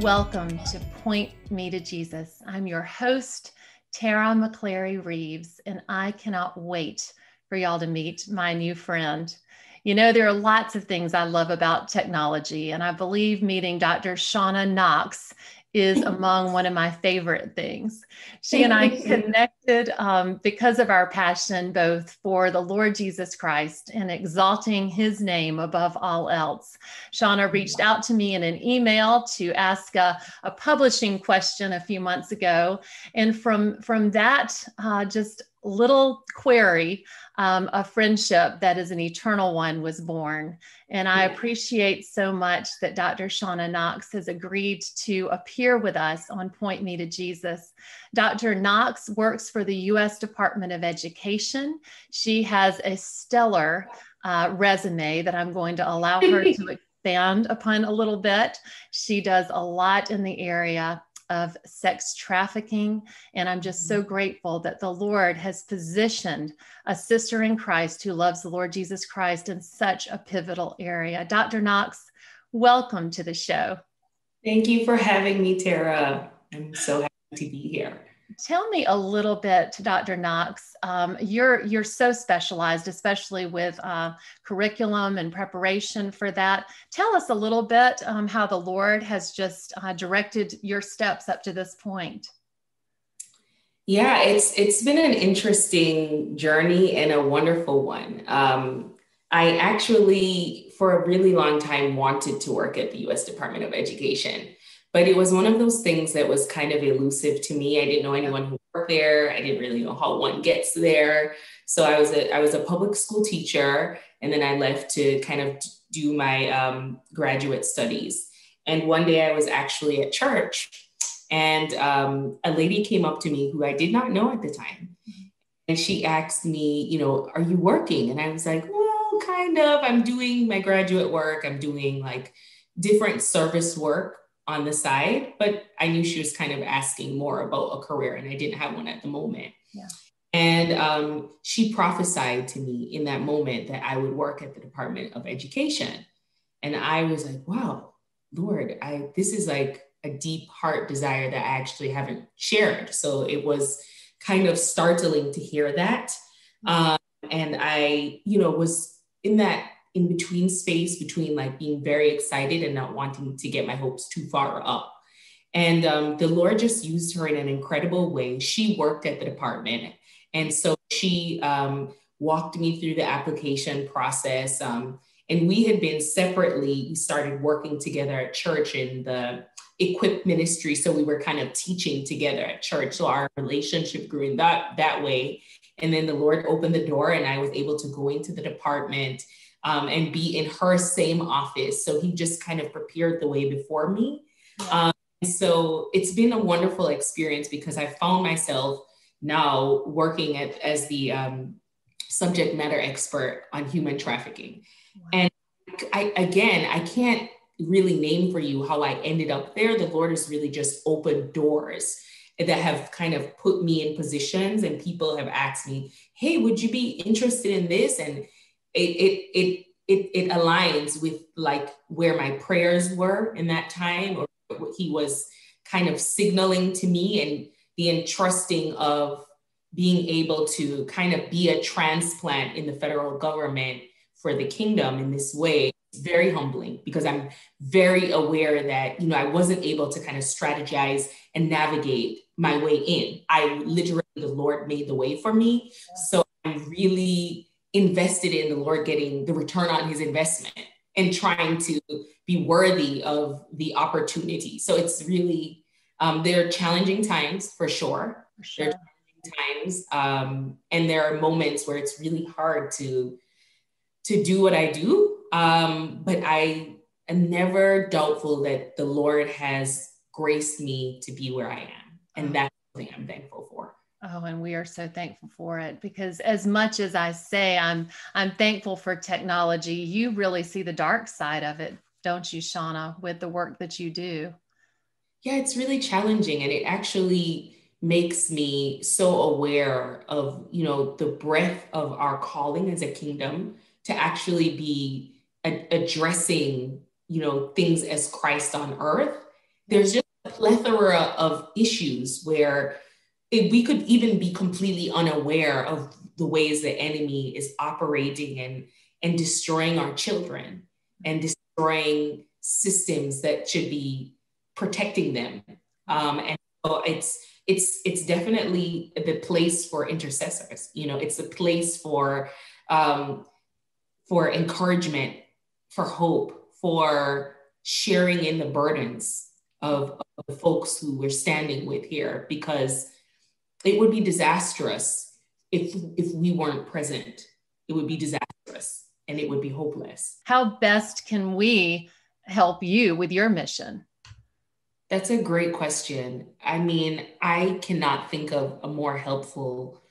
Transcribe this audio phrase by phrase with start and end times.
[0.00, 2.42] Welcome to Point Me to Jesus.
[2.46, 3.52] I'm your host,
[3.92, 7.12] Tara McClary Reeves, and I cannot wait
[7.50, 9.36] for y'all to meet my new friend.
[9.84, 13.78] You know, there are lots of things I love about technology, and I believe meeting
[13.78, 14.14] Dr.
[14.14, 15.34] Shauna Knox
[15.72, 18.04] is among one of my favorite things.
[18.42, 23.90] She and I connected um, because of our passion both for the Lord Jesus Christ
[23.94, 26.76] and exalting his name above all else.
[27.12, 31.80] Shauna reached out to me in an email to ask a, a publishing question a
[31.80, 32.80] few months ago.
[33.14, 37.04] And from, from that, uh, just little query,
[37.36, 40.58] um, a friendship that is an eternal one was born.
[40.88, 43.26] And I appreciate so much that Dr.
[43.26, 47.72] Shauna Knox has agreed to appear with us on Point Me to Jesus.
[48.14, 48.54] Dr.
[48.54, 50.18] Knox works for the U.S.
[50.18, 51.78] Department of Education.
[52.10, 53.88] She has a stellar
[54.24, 58.58] uh, resume that I'm going to allow her to expand upon a little bit.
[58.90, 63.02] She does a lot in the area of sex trafficking.
[63.34, 64.08] And I'm just so mm-hmm.
[64.08, 66.52] grateful that the Lord has positioned
[66.86, 71.24] a sister in Christ who loves the Lord Jesus Christ in such a pivotal area.
[71.24, 71.60] Dr.
[71.60, 72.04] Knox,
[72.52, 73.78] welcome to the show.
[74.44, 76.30] Thank you for having me, Tara.
[76.52, 78.00] I'm so happy to be here.
[78.38, 80.16] Tell me a little bit, Dr.
[80.16, 80.74] Knox.
[80.82, 84.14] Um, you're you're so specialized, especially with uh,
[84.44, 86.66] curriculum and preparation for that.
[86.90, 91.28] Tell us a little bit um, how the Lord has just uh, directed your steps
[91.28, 92.28] up to this point.
[93.86, 98.22] Yeah, it's it's been an interesting journey and a wonderful one.
[98.26, 98.94] Um,
[99.32, 103.24] I actually, for a really long time, wanted to work at the U.S.
[103.24, 104.48] Department of Education.
[104.92, 107.80] But it was one of those things that was kind of elusive to me.
[107.80, 109.30] I didn't know anyone who worked there.
[109.30, 111.36] I didn't really know how one gets there.
[111.66, 115.20] So I was a I was a public school teacher, and then I left to
[115.20, 118.28] kind of do my um, graduate studies.
[118.66, 120.90] And one day I was actually at church,
[121.30, 124.50] and um, a lady came up to me who I did not know at the
[124.50, 124.96] time,
[125.68, 128.10] and she asked me, you know, are you working?
[128.10, 129.80] And I was like, well, kind of.
[129.84, 131.44] I'm doing my graduate work.
[131.44, 132.32] I'm doing like
[132.78, 134.19] different service work
[134.50, 138.16] on the side, but I knew she was kind of asking more about a career
[138.16, 139.52] and I didn't have one at the moment.
[139.72, 139.88] Yeah.
[140.32, 144.60] And um, she prophesied to me in that moment that I would work at the
[144.60, 146.04] Department of Education.
[146.62, 147.94] And I was like, wow,
[148.32, 152.94] Lord, I this is like a deep heart desire that I actually haven't shared.
[152.94, 153.82] So it was
[154.20, 156.14] kind of startling to hear that.
[156.66, 156.98] Um,
[157.30, 162.62] and I, you know, was in that in between space between like being very excited
[162.62, 164.94] and not wanting to get my hopes too far up.
[165.52, 168.38] And um, the Lord just used her in an incredible way.
[168.38, 169.94] She worked at the department.
[170.32, 174.60] And so she um, walked me through the application process.
[174.60, 179.46] Um, and we had been separately, we started working together at church in the
[179.80, 180.74] equip ministry.
[180.76, 182.94] So we were kind of teaching together at church.
[182.94, 185.42] So our relationship grew in that, that way.
[185.78, 188.42] And then the Lord opened the door and I was able to go into the
[188.42, 189.24] department
[189.64, 191.84] um, and be in her same office.
[191.84, 194.24] So he just kind of prepared the way before me.
[194.70, 194.92] Um,
[195.24, 198.86] so it's been a wonderful experience because I found myself
[199.20, 201.56] now working at, as the um,
[202.08, 204.62] subject matter expert on human trafficking.
[204.96, 205.08] Wow.
[205.12, 205.30] And
[205.92, 207.28] I, again, I can't
[207.58, 209.76] really name for you how I ended up there.
[209.76, 212.00] The Lord has really just opened doors
[212.38, 216.62] that have kind of put me in positions and people have asked me, hey, would
[216.62, 217.98] you be interested in this?
[217.98, 218.26] And
[218.74, 224.18] it it it it, it aligns with like where my prayers were in that time
[224.18, 224.26] or
[224.56, 225.28] what he was
[225.64, 229.24] kind of signaling to me and the entrusting of
[229.74, 233.82] being able to kind of be a transplant in the federal government
[234.16, 237.30] for the kingdom in this way is very humbling because I'm
[237.60, 242.62] very aware that, you know, I wasn't able to kind of strategize and navigate my
[242.62, 243.20] way in.
[243.28, 245.72] I literally, the Lord made the way for me.
[246.10, 250.66] So I'm really invested in the Lord getting the return on his investment
[250.96, 251.80] and trying to
[252.26, 254.58] be worthy of the opportunity.
[254.58, 255.64] So it's really,
[256.00, 258.26] um, there are challenging times for sure.
[258.36, 258.64] For sure.
[258.66, 258.80] There are
[259.22, 259.84] challenging times.
[259.92, 263.18] Um, and there are moments where it's really hard to,
[264.04, 265.18] to do what I do.
[265.32, 266.76] Um, but I
[267.08, 271.98] am never doubtful that the Lord has graced me to be where I am.
[272.16, 273.59] And that's something I'm thankful for.
[274.02, 277.88] Oh, and we are so thankful for it because as much as I say I'm
[278.14, 282.98] I'm thankful for technology, you really see the dark side of it, don't you, Shauna,
[283.02, 284.32] with the work that you do?
[285.22, 291.06] Yeah, it's really challenging and it actually makes me so aware of, you know, the
[291.06, 295.14] breadth of our calling as a kingdom to actually be
[295.44, 299.16] a- addressing, you know, things as Christ on earth
[299.68, 302.76] There's just a plethora of issues where
[303.30, 308.66] it, we could even be completely unaware of the ways the enemy is operating and,
[309.02, 310.64] and destroying our children
[311.04, 314.14] and destroying systems that should be
[314.56, 315.42] protecting them.
[315.88, 320.70] Um, and so it's it's it's definitely the place for intercessors.
[320.74, 322.30] You know, it's a place for
[322.68, 323.24] um,
[324.08, 325.16] for encouragement,
[325.70, 329.28] for hope, for sharing in the burdens
[329.62, 332.90] of, of the folks who we're standing with here, because
[333.64, 335.12] it would be disastrous
[335.52, 337.26] if if we weren't present.
[337.68, 340.18] It would be disastrous and it would be hopeless.
[340.24, 341.90] How best can we
[342.22, 343.84] help you with your mission?
[344.88, 346.28] That's a great question.
[346.44, 349.82] I mean, I cannot think of a more helpful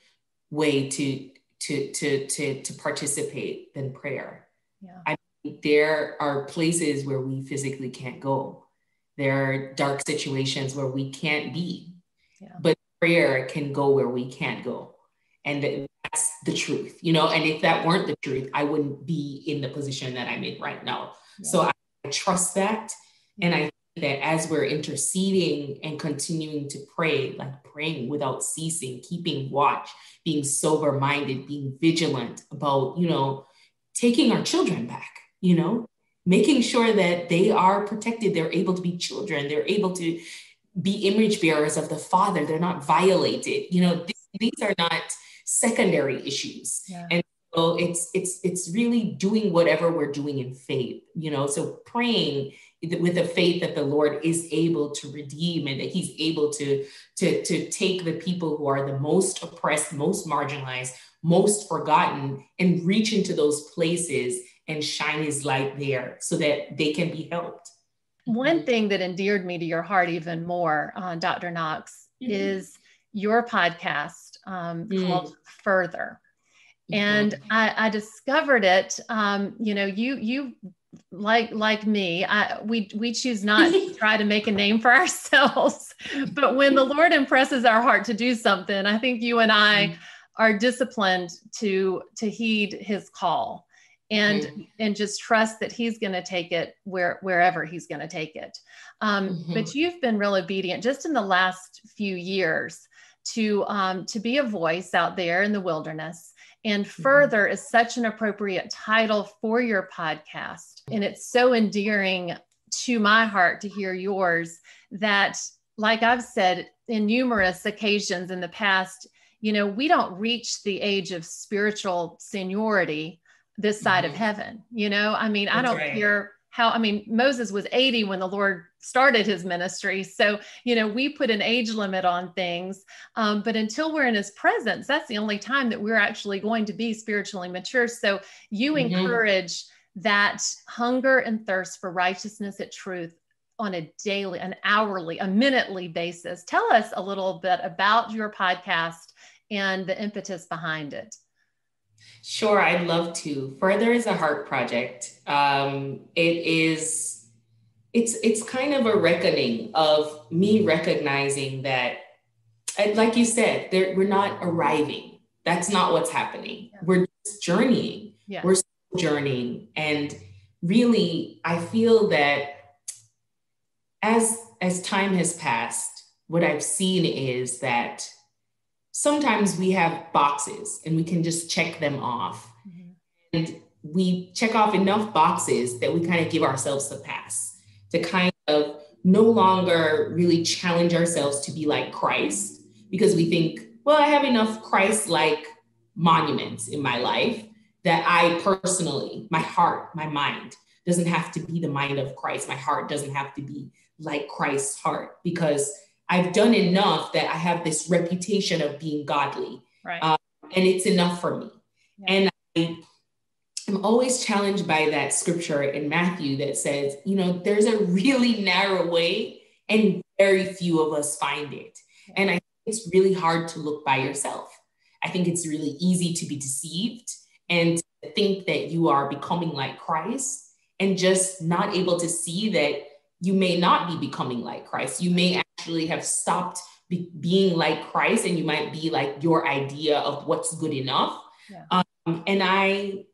[0.50, 1.30] way to
[1.60, 4.48] to to to to participate than prayer.
[4.80, 5.00] Yeah.
[5.06, 8.66] I mean, there are places where we physically can't go.
[9.16, 11.94] There are dark situations where we can't be.
[12.40, 12.56] Yeah.
[12.60, 14.94] But prayer can go where we can't go.
[15.44, 17.28] And that's the truth, you know.
[17.28, 20.60] And if that weren't the truth, I wouldn't be in the position that I'm in
[20.60, 21.12] right now.
[21.38, 21.50] Yeah.
[21.50, 21.72] So I,
[22.04, 22.92] I trust that.
[23.40, 29.00] And I think that as we're interceding and continuing to pray, like praying without ceasing,
[29.00, 29.88] keeping watch,
[30.24, 33.46] being sober minded, being vigilant about, you know,
[33.94, 35.10] taking our children back,
[35.40, 35.86] you know,
[36.26, 40.20] making sure that they are protected, they're able to be children, they're able to
[40.80, 45.02] be image bearers of the Father, they're not violated, you know, th- these are not
[45.44, 46.82] secondary issues.
[46.88, 47.06] Yeah.
[47.10, 47.22] And
[47.54, 51.48] so it's it's it's really doing whatever we're doing in faith, you know.
[51.48, 52.52] So praying
[52.82, 56.86] with the faith that the Lord is able to redeem and that He's able to,
[57.16, 62.84] to, to take the people who are the most oppressed, most marginalized, most forgotten, and
[62.86, 67.70] reach into those places and shine His light there so that they can be helped.
[68.26, 71.50] One thing that endeared me to your heart even more, uh, Dr.
[71.50, 72.32] Knox, mm-hmm.
[72.32, 72.78] is
[73.12, 75.06] your podcast um, mm.
[75.06, 75.34] called
[75.64, 76.20] Further
[76.92, 77.52] and mm-hmm.
[77.52, 80.52] I, I, discovered it um, you know you you
[81.12, 84.92] like like me I, we we choose not to try to make a name for
[84.92, 85.94] ourselves
[86.32, 89.86] but when the lord impresses our heart to do something i think you and i
[89.86, 89.94] mm-hmm.
[90.38, 93.66] are disciplined to to heed his call
[94.10, 94.62] and mm-hmm.
[94.78, 98.36] and just trust that he's going to take it where wherever he's going to take
[98.36, 98.56] it
[99.00, 99.54] um, mm-hmm.
[99.54, 102.86] but you've been real obedient just in the last few years
[103.24, 106.32] to um, to be a voice out there in the wilderness
[106.64, 107.02] and mm-hmm.
[107.02, 107.52] further mm-hmm.
[107.52, 110.82] is such an appropriate title for your podcast.
[110.90, 112.34] And it's so endearing
[112.84, 114.58] to my heart to hear yours
[114.92, 115.38] that,
[115.76, 119.08] like I've said in numerous occasions in the past,
[119.40, 123.20] you know, we don't reach the age of spiritual seniority
[123.60, 124.12] this side mm-hmm.
[124.12, 124.64] of heaven.
[124.72, 125.94] You know, I mean, That's I don't right.
[125.94, 130.02] care how, I mean, Moses was 80 when the Lord started his ministry.
[130.02, 132.84] So, you know, we put an age limit on things.
[133.14, 136.64] Um, but until we're in his presence, that's the only time that we're actually going
[136.64, 137.86] to be spiritually mature.
[137.86, 138.20] So,
[138.50, 138.94] you mm-hmm.
[138.94, 139.64] encourage
[139.96, 143.14] that hunger and thirst for righteousness at truth
[143.58, 146.42] on a daily, an hourly, a minutely basis.
[146.44, 149.12] Tell us a little bit about your podcast
[149.50, 151.14] and the impetus behind it.
[152.22, 153.56] Sure, I'd love to.
[153.60, 155.20] Further is a heart project.
[155.26, 157.26] Um, it is,
[157.92, 161.98] it's it's kind of a reckoning of me recognizing that,
[162.94, 165.18] like you said, there, we're not arriving.
[165.44, 166.70] That's not what's happening.
[166.72, 166.80] Yeah.
[166.84, 168.14] We're just journeying.
[168.26, 168.42] Yeah.
[168.44, 168.56] We're
[168.96, 170.14] journeying, and
[170.62, 172.56] really, I feel that
[174.02, 178.08] as as time has passed, what I've seen is that
[178.92, 182.50] sometimes we have boxes and we can just check them off.
[182.68, 182.90] Mm-hmm.
[183.32, 188.00] And we check off enough boxes that we kind of give ourselves a pass to
[188.00, 194.00] kind of no longer really challenge ourselves to be like Christ because we think, well,
[194.00, 195.46] I have enough Christ like
[195.96, 197.44] monuments in my life
[197.84, 200.56] that I personally, my heart, my mind
[200.86, 202.48] doesn't have to be the mind of Christ.
[202.48, 205.72] My heart doesn't have to be like Christ's heart because
[206.10, 209.62] I've done enough that I have this reputation of being godly.
[209.84, 210.02] Right.
[210.02, 210.16] Um,
[210.54, 211.50] and it's enough for me.
[211.98, 212.12] Yeah.
[212.12, 212.76] And I,
[213.68, 218.42] I'm always challenged by that scripture in Matthew that says, you know, there's a really
[218.42, 221.78] narrow way and very few of us find it.
[222.08, 222.14] Yeah.
[222.16, 224.52] And I think it's really hard to look by yourself.
[225.04, 227.08] I think it's really easy to be deceived
[227.48, 230.44] and to think that you are becoming like Christ
[230.80, 232.82] and just not able to see that
[233.20, 235.00] you may not be becoming like Christ.
[235.00, 239.46] You may actually have stopped be, being like Christ and you might be like your
[239.46, 241.20] idea of what's good enough.
[241.50, 241.82] Yeah.
[242.06, 243.04] Um, and I,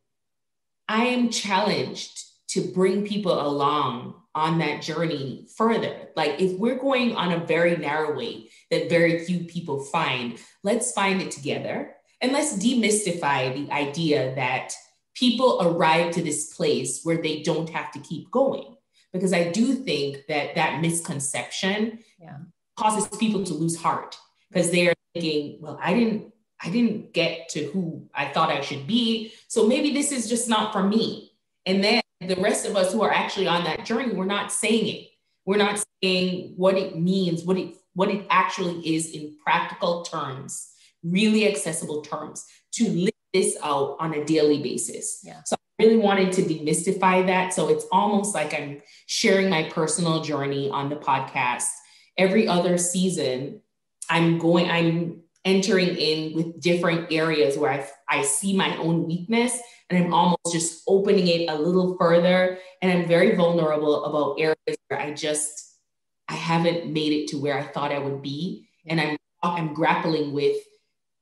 [0.88, 6.08] I am challenged to bring people along on that journey further.
[6.14, 10.92] Like if we're going on a very narrow way that very few people find, let's
[10.92, 14.72] find it together and let's demystify the idea that
[15.14, 18.75] people arrive to this place where they don't have to keep going.
[19.16, 22.38] Because I do think that that misconception yeah.
[22.76, 24.16] causes people to lose heart
[24.50, 26.32] because they're thinking, well, I didn't
[26.62, 29.32] I didn't get to who I thought I should be.
[29.48, 31.32] So maybe this is just not for me.
[31.66, 34.88] And then the rest of us who are actually on that journey, we're not saying
[34.88, 35.08] it.
[35.44, 40.70] We're not saying what it means, what it what it actually is in practical terms,
[41.02, 45.20] really accessible terms to live this out on a daily basis.
[45.22, 45.42] Yeah.
[45.44, 47.52] So really wanted to demystify that.
[47.52, 51.68] So it's almost like I'm sharing my personal journey on the podcast.
[52.16, 53.60] Every other season,
[54.08, 59.58] I'm going, I'm entering in with different areas where I, I see my own weakness
[59.88, 62.58] and I'm almost just opening it a little further.
[62.82, 65.76] And I'm very vulnerable about areas where I just,
[66.28, 68.68] I haven't made it to where I thought I would be.
[68.86, 70.56] And I'm, I'm grappling with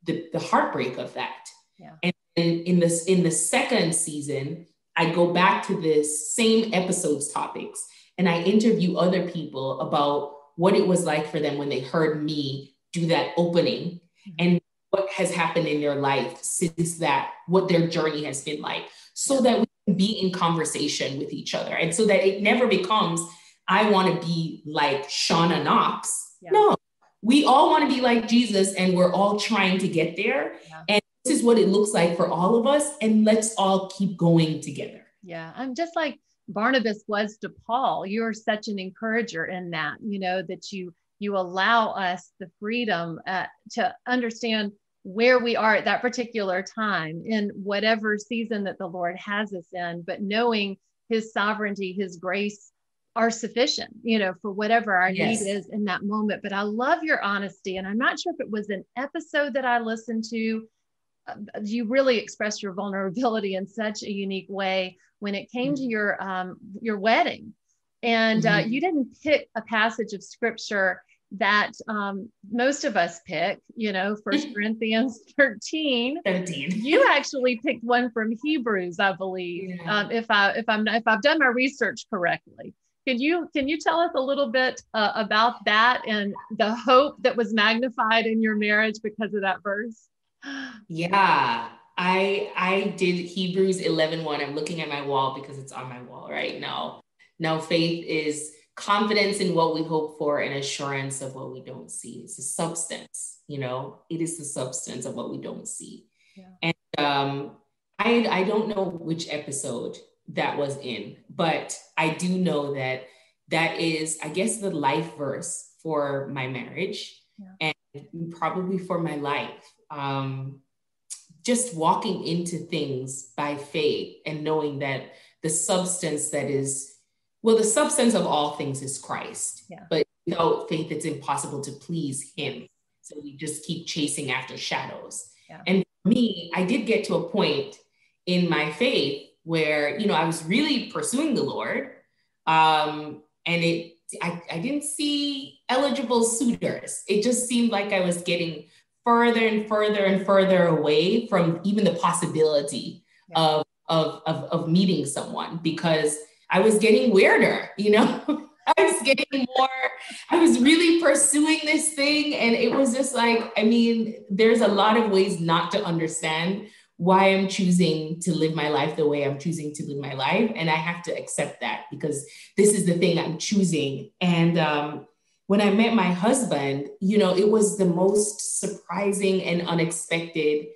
[0.04, 1.48] the, the heartbreak of that.
[1.78, 1.96] Yeah.
[2.02, 7.86] And in this, in the second season, I go back to this same episodes topics
[8.18, 12.22] and I interview other people about what it was like for them when they heard
[12.22, 14.32] me do that opening mm-hmm.
[14.38, 14.60] and
[14.90, 19.40] what has happened in their life since that, what their journey has been like, so
[19.40, 21.74] that we can be in conversation with each other.
[21.74, 23.20] And so that it never becomes,
[23.66, 26.36] I want to be like Shauna Knox.
[26.40, 26.50] Yeah.
[26.52, 26.76] No,
[27.22, 30.54] we all want to be like Jesus and we're all trying to get there.
[30.68, 30.82] Yeah.
[30.88, 31.02] And
[31.44, 32.96] what it looks like for all of us.
[33.00, 35.06] And let's all keep going together.
[35.22, 35.52] Yeah.
[35.54, 38.06] I'm just like Barnabas was to Paul.
[38.06, 43.20] You're such an encourager in that, you know, that you you allow us the freedom
[43.26, 44.72] uh, to understand
[45.04, 49.66] where we are at that particular time in whatever season that the Lord has us
[49.72, 50.76] in, but knowing
[51.08, 52.72] His sovereignty, His grace
[53.16, 55.40] are sufficient, you know, for whatever our yes.
[55.40, 56.42] need is in that moment.
[56.42, 57.76] But I love your honesty.
[57.76, 60.66] And I'm not sure if it was an episode that I listened to.
[61.62, 65.82] You really expressed your vulnerability in such a unique way when it came mm-hmm.
[65.82, 67.54] to your um, your wedding
[68.04, 68.64] and uh, mm-hmm.
[68.64, 71.02] uh, you didn't pick a passage of scripture
[71.38, 76.20] that um, most of us pick, you know, First Corinthians 13.
[76.24, 76.84] 13.
[76.84, 80.00] You actually picked one from Hebrews, I believe, yeah.
[80.00, 82.74] um, if I if I'm if I've done my research correctly.
[83.08, 87.16] Can you can you tell us a little bit uh, about that and the hope
[87.20, 90.08] that was magnified in your marriage because of that verse?
[90.88, 94.40] Yeah, I I did Hebrews 11 1.
[94.40, 97.00] I'm looking at my wall because it's on my wall right now.
[97.38, 101.90] Now, faith is confidence in what we hope for and assurance of what we don't
[101.90, 102.22] see.
[102.24, 106.06] It's a substance, you know, it is the substance of what we don't see.
[106.36, 106.50] Yeah.
[106.62, 107.56] And um,
[107.98, 109.96] I, I don't know which episode
[110.28, 113.04] that was in, but I do know that
[113.48, 117.72] that is, I guess, the life verse for my marriage yeah.
[117.94, 119.72] and probably for my life.
[119.96, 120.60] Um,
[121.44, 126.94] just walking into things by faith and knowing that the substance that is
[127.42, 129.64] well, the substance of all things is Christ.
[129.68, 129.84] Yeah.
[129.90, 132.66] But without faith, it's impossible to please Him.
[133.02, 135.28] So we just keep chasing after shadows.
[135.50, 135.60] Yeah.
[135.66, 137.76] And for me, I did get to a point
[138.24, 141.90] in my faith where, you know, I was really pursuing the Lord.
[142.46, 147.02] Um, and it, I, I didn't see eligible suitors.
[147.06, 148.68] It just seemed like I was getting
[149.04, 153.38] further and further and further away from even the possibility yeah.
[153.38, 156.16] of, of, of, of meeting someone because
[156.50, 158.22] I was getting weirder, you know?
[158.66, 159.68] I was getting more,
[160.30, 162.34] I was really pursuing this thing.
[162.34, 166.68] And it was just like, I mean, there's a lot of ways not to understand
[166.96, 170.50] why I'm choosing to live my life the way I'm choosing to live my life.
[170.54, 174.12] And I have to accept that because this is the thing I'm choosing.
[174.20, 175.06] And um,
[175.46, 180.66] when I met my husband, you know, it was the most surprising and unexpected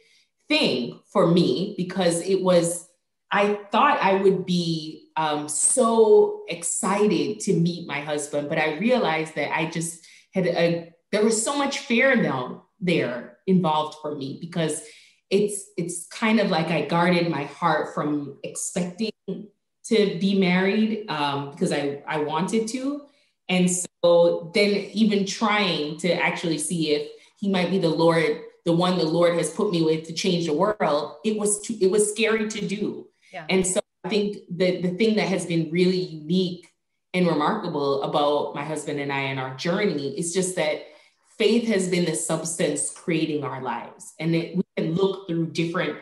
[0.48, 2.88] thing for me because it was,
[3.30, 9.34] I thought I would be um, so excited to meet my husband, but I realized
[9.36, 14.38] that I just had a, there was so much fear now there involved for me
[14.40, 14.82] because
[15.30, 21.50] it's it's kind of like I guarded my heart from expecting to be married um,
[21.50, 23.02] because I I wanted to,
[23.48, 28.72] and so then even trying to actually see if he might be the Lord, the
[28.72, 31.90] one the Lord has put me with to change the world, it was too, it
[31.90, 33.46] was scary to do, yeah.
[33.48, 36.68] and so I think the, the thing that has been really unique
[37.14, 40.82] and remarkable about my husband and I and our journey is just that
[41.38, 44.14] faith has been the substance creating our lives.
[44.18, 45.98] And that we can look through different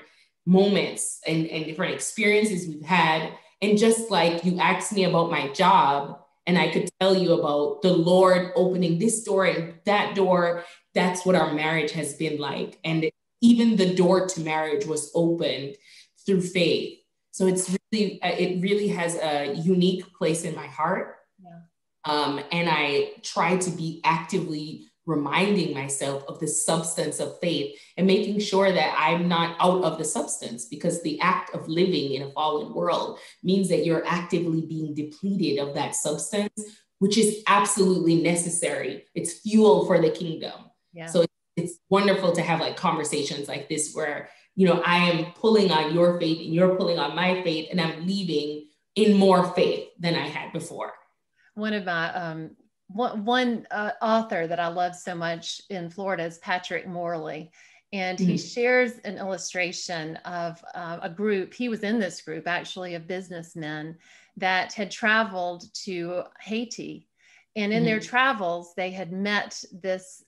[0.46, 5.48] moments and, and different experiences we've had And just like you asked me about my
[5.52, 10.64] job, and I could tell you about the Lord opening this door and that door,
[10.94, 12.78] that's what our marriage has been like.
[12.84, 13.10] And
[13.40, 15.76] even the door to marriage was opened
[16.24, 16.98] through faith.
[17.32, 21.16] So it's really, it really has a unique place in my heart.
[21.42, 21.58] Yeah.
[22.04, 28.06] Um, and I try to be actively reminding myself of the substance of faith and
[28.06, 32.22] making sure that I'm not out of the substance because the act of living in
[32.22, 36.60] a fallen world means that you're actively being depleted of that substance,
[36.98, 39.04] which is absolutely necessary.
[39.14, 40.70] It's fuel for the kingdom.
[40.92, 41.06] Yeah.
[41.06, 41.24] So
[41.56, 45.94] it's wonderful to have like conversations like this where, you know, I am pulling on
[45.94, 50.14] your faith and you're pulling on my faith and I'm leaving in more faith than
[50.14, 50.92] I had before.
[51.54, 52.50] One of my um,
[52.88, 57.50] one, one uh, author that I love so much in Florida is Patrick Morley.
[57.92, 58.46] And he mm-hmm.
[58.46, 61.54] shares an illustration of uh, a group.
[61.54, 63.96] He was in this group actually of businessmen
[64.36, 67.08] that had traveled to Haiti.
[67.54, 67.86] And in mm-hmm.
[67.86, 70.24] their travels, they had met this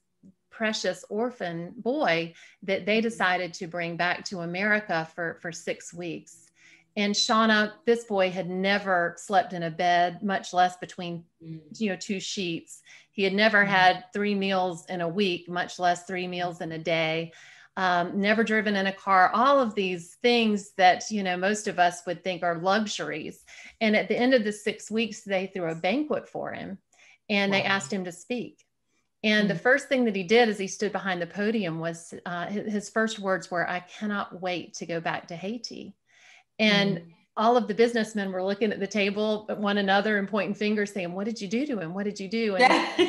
[0.51, 6.48] precious orphan boy that they decided to bring back to America for, for six weeks.
[6.99, 11.61] And Shauna, this boy had never slept in a bed, much less between, mm.
[11.79, 12.83] you know, two sheets.
[13.13, 13.69] He had never mm.
[13.69, 17.33] had three meals in a week, much less three meals in a day.
[17.77, 21.79] Um, never driven in a car, all of these things that, you know, most of
[21.79, 23.45] us would think are luxuries.
[23.81, 26.79] And at the end of the six weeks, they threw a banquet for him
[27.29, 27.59] and wow.
[27.59, 28.65] they asked him to speak.
[29.23, 29.55] And mm-hmm.
[29.55, 29.63] the mm.
[29.63, 32.91] first thing that he did as he stood behind the podium was uh, his, his
[32.91, 35.95] first words were, I cannot wait to go back to Haiti.
[36.59, 37.05] And mm.
[37.37, 40.93] all of the businessmen were looking at the table at one another and pointing fingers
[40.93, 41.95] saying, What did you do to him?
[41.95, 42.57] What did you do?
[42.57, 43.09] And,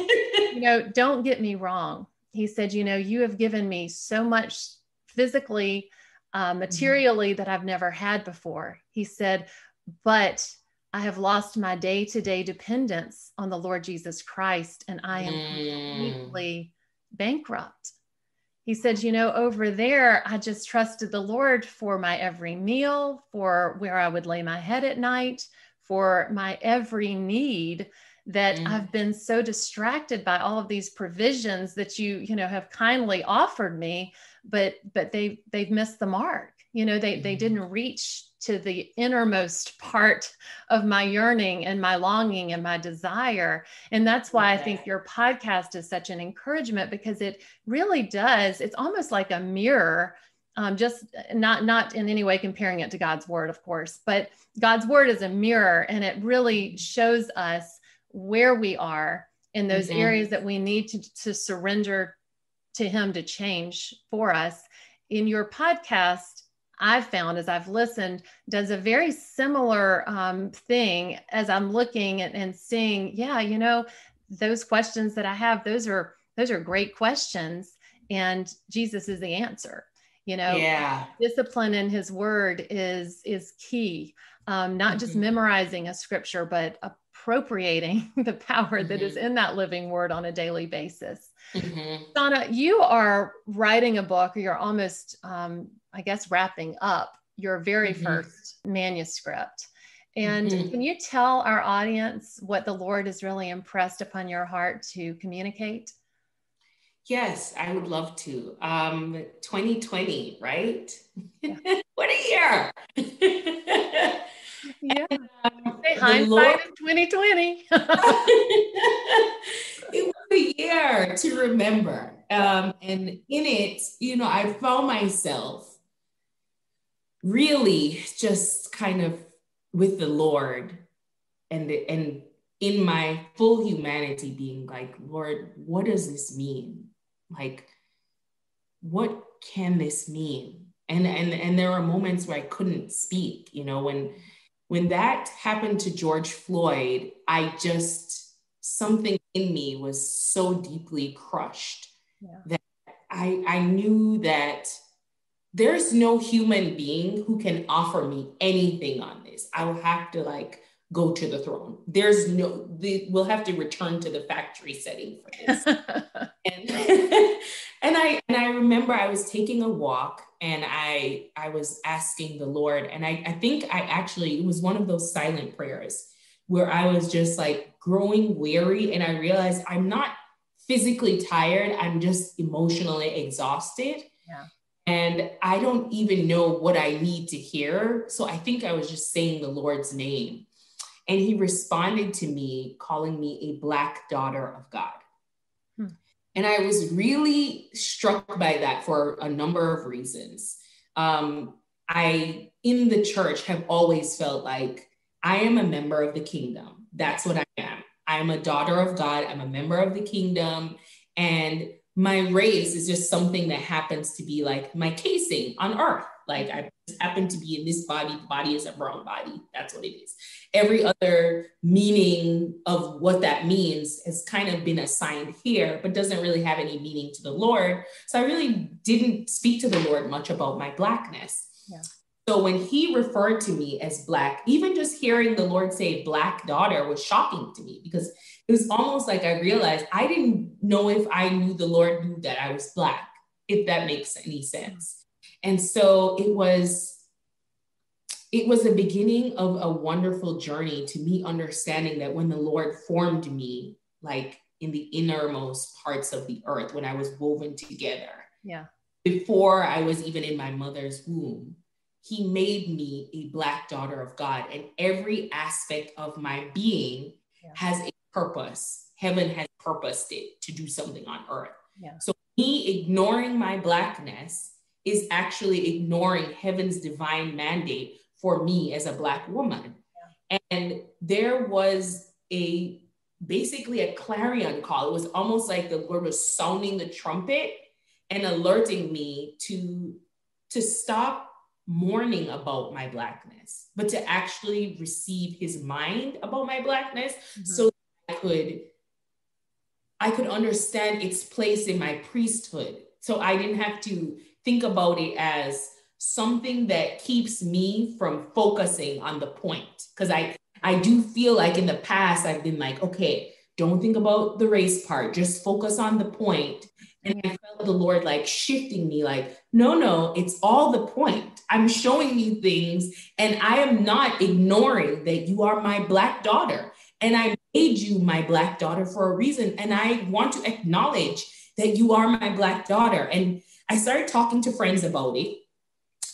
[0.53, 2.07] you know, don't get me wrong.
[2.31, 4.67] He said, You know, you have given me so much
[5.07, 5.89] physically,
[6.33, 6.59] uh, mm-hmm.
[6.59, 8.77] materially that I've never had before.
[8.91, 9.47] He said,
[10.03, 10.49] But
[10.93, 15.21] I have lost my day to day dependence on the Lord Jesus Christ, and I
[15.21, 16.13] am mm.
[16.13, 16.73] completely
[17.11, 17.91] bankrupt.
[18.69, 23.23] He said, You know, over there, I just trusted the Lord for my every meal,
[23.31, 25.47] for where I would lay my head at night,
[25.81, 27.89] for my every need
[28.27, 28.67] that mm.
[28.67, 33.23] I've been so distracted by all of these provisions that you, you know, have kindly
[33.23, 34.13] offered me,
[34.45, 36.53] but but they they've missed the mark.
[36.71, 37.23] You know, they mm.
[37.23, 40.33] they didn't reach to the innermost part
[40.69, 43.65] of my yearning and my longing and my desire.
[43.91, 44.61] And that's why okay.
[44.61, 49.31] I think your podcast is such an encouragement because it really does, it's almost like
[49.31, 50.15] a mirror.
[50.57, 54.29] Um, just not not in any way comparing it to God's word, of course, but
[54.59, 59.87] God's word is a mirror, and it really shows us where we are in those
[59.87, 59.99] mm-hmm.
[59.99, 62.17] areas that we need to, to surrender
[62.75, 64.61] to Him to change for us.
[65.09, 66.38] In your podcast,
[66.79, 72.33] I've found as I've listened does a very similar um, thing as I'm looking and,
[72.35, 73.85] and seeing, yeah, you know,
[74.29, 77.77] those questions that I have, those are those are great questions.
[78.09, 79.85] And Jesus is the answer.
[80.25, 81.05] You know, yeah.
[81.19, 84.15] discipline in his word is is key.
[84.47, 84.99] Um, not mm-hmm.
[84.99, 86.77] just memorizing a scripture, but
[87.19, 88.87] appropriating the power mm-hmm.
[88.87, 89.27] that is mm-hmm.
[89.27, 91.29] in that living word on a daily basis.
[91.53, 97.13] mm Shauna, you are writing a book, or you're almost um, I guess, wrapping up
[97.37, 98.03] your very mm-hmm.
[98.03, 99.67] first manuscript.
[100.15, 100.69] And mm-hmm.
[100.69, 105.13] can you tell our audience what the Lord has really impressed upon your heart to
[105.15, 105.91] communicate?
[107.07, 108.55] Yes, I would love to.
[108.61, 110.91] Um, 2020, right?
[111.41, 111.55] Yeah.
[111.95, 112.71] what a year!
[114.81, 115.05] yeah.
[115.09, 115.58] And, um,
[115.95, 116.59] Say hindsight Lord...
[116.77, 117.65] 2020.
[119.93, 122.13] it was a year to remember.
[122.29, 125.77] Um, and in it, you know, I found myself
[127.23, 129.19] really just kind of
[129.73, 130.77] with the Lord
[131.51, 132.21] and the, and
[132.59, 136.89] in my full humanity being like, Lord, what does this mean?
[137.29, 137.67] Like,
[138.81, 139.23] what
[139.53, 140.67] can this mean?
[140.87, 144.13] And and and there were moments where I couldn't speak, you know, when
[144.69, 151.89] when that happened to George Floyd, I just something in me was so deeply crushed
[152.21, 152.37] yeah.
[152.45, 152.61] that
[153.11, 154.69] I I knew that
[155.53, 159.49] there's no human being who can offer me anything on this.
[159.53, 160.61] I will have to like
[160.93, 161.79] go to the throne.
[161.87, 165.65] There's no, the, we'll have to return to the factory setting for this.
[166.45, 167.08] and,
[167.81, 172.39] and I and I remember I was taking a walk and I I was asking
[172.39, 176.07] the Lord, and I, I think I actually it was one of those silent prayers
[176.47, 180.11] where I was just like growing weary, and I realized I'm not
[180.67, 184.03] physically tired, I'm just emotionally exhausted.
[184.27, 184.45] Yeah
[184.89, 188.05] and I don't even know what I need to hear.
[188.07, 190.47] So I think I was just saying the Lord's name.
[191.07, 194.93] And he responded to me, calling me a black daughter of God.
[196.35, 200.57] And I was really struck by that for a number of reasons.
[200.95, 201.55] Um,
[201.87, 204.87] I, in the church, have always felt like
[205.23, 206.87] I am a member of the kingdom.
[206.93, 207.79] That's what I am.
[208.07, 209.25] I'm a daughter of God.
[209.25, 210.77] I'm a member of the kingdom.
[211.17, 216.05] And my race is just something that happens to be like my casing on earth.
[216.29, 219.41] Like I just happen to be in this body, the body is a brown body.
[219.51, 220.13] That's what it is.
[220.53, 226.21] Every other meaning of what that means has kind of been assigned here, but doesn't
[226.21, 227.83] really have any meaning to the Lord.
[228.07, 231.47] So I really didn't speak to the Lord much about my blackness.
[231.67, 231.81] Yeah.
[232.27, 236.45] So when he referred to me as black, even just hearing the Lord say black
[236.45, 238.07] daughter was shocking to me because
[238.47, 242.21] it was almost like I realized I didn't know if I knew the Lord knew
[242.21, 243.09] that I was black,
[243.47, 244.98] if that makes any sense.
[245.43, 246.99] And so it was
[248.31, 252.75] it was the beginning of a wonderful journey to me understanding that when the Lord
[252.87, 258.11] formed me, like in the innermost parts of the earth, when I was woven together.
[258.43, 258.65] Yeah.
[259.03, 261.55] Before I was even in my mother's womb,
[262.01, 267.51] he made me a black daughter of God, and every aspect of my being yeah.
[267.55, 268.91] has a purpose.
[268.95, 271.49] Heaven has purposed it to do something on earth.
[271.79, 271.97] Yeah.
[271.99, 274.51] So, me ignoring my blackness
[274.85, 279.75] is actually ignoring heaven's divine mandate for me as a black woman.
[280.31, 280.37] Yeah.
[280.51, 282.81] And there was a
[283.25, 284.89] basically a clarion call.
[284.89, 287.53] It was almost like the Lord was sounding the trumpet
[288.09, 289.95] and alerting me to
[290.51, 291.31] to stop
[291.67, 297.43] mourning about my blackness, but to actually receive his mind about my blackness mm-hmm.
[297.43, 297.69] so
[298.09, 298.61] I could
[299.99, 302.77] I could understand its place in my priesthood.
[303.01, 309.01] So I didn't have to think about it as something that keeps me from focusing
[309.01, 309.87] on the point.
[309.95, 313.95] Because I I do feel like in the past I've been like, okay, don't think
[313.95, 316.65] about the race part, just focus on the point
[317.03, 321.41] and I felt the Lord like shifting me, like, no, no, it's all the point.
[321.49, 326.71] I'm showing you things, and I am not ignoring that you are my Black daughter.
[327.01, 329.57] And I made you my Black daughter for a reason.
[329.57, 331.25] And I want to acknowledge
[331.57, 333.03] that you are my Black daughter.
[333.03, 335.37] And I started talking to friends about it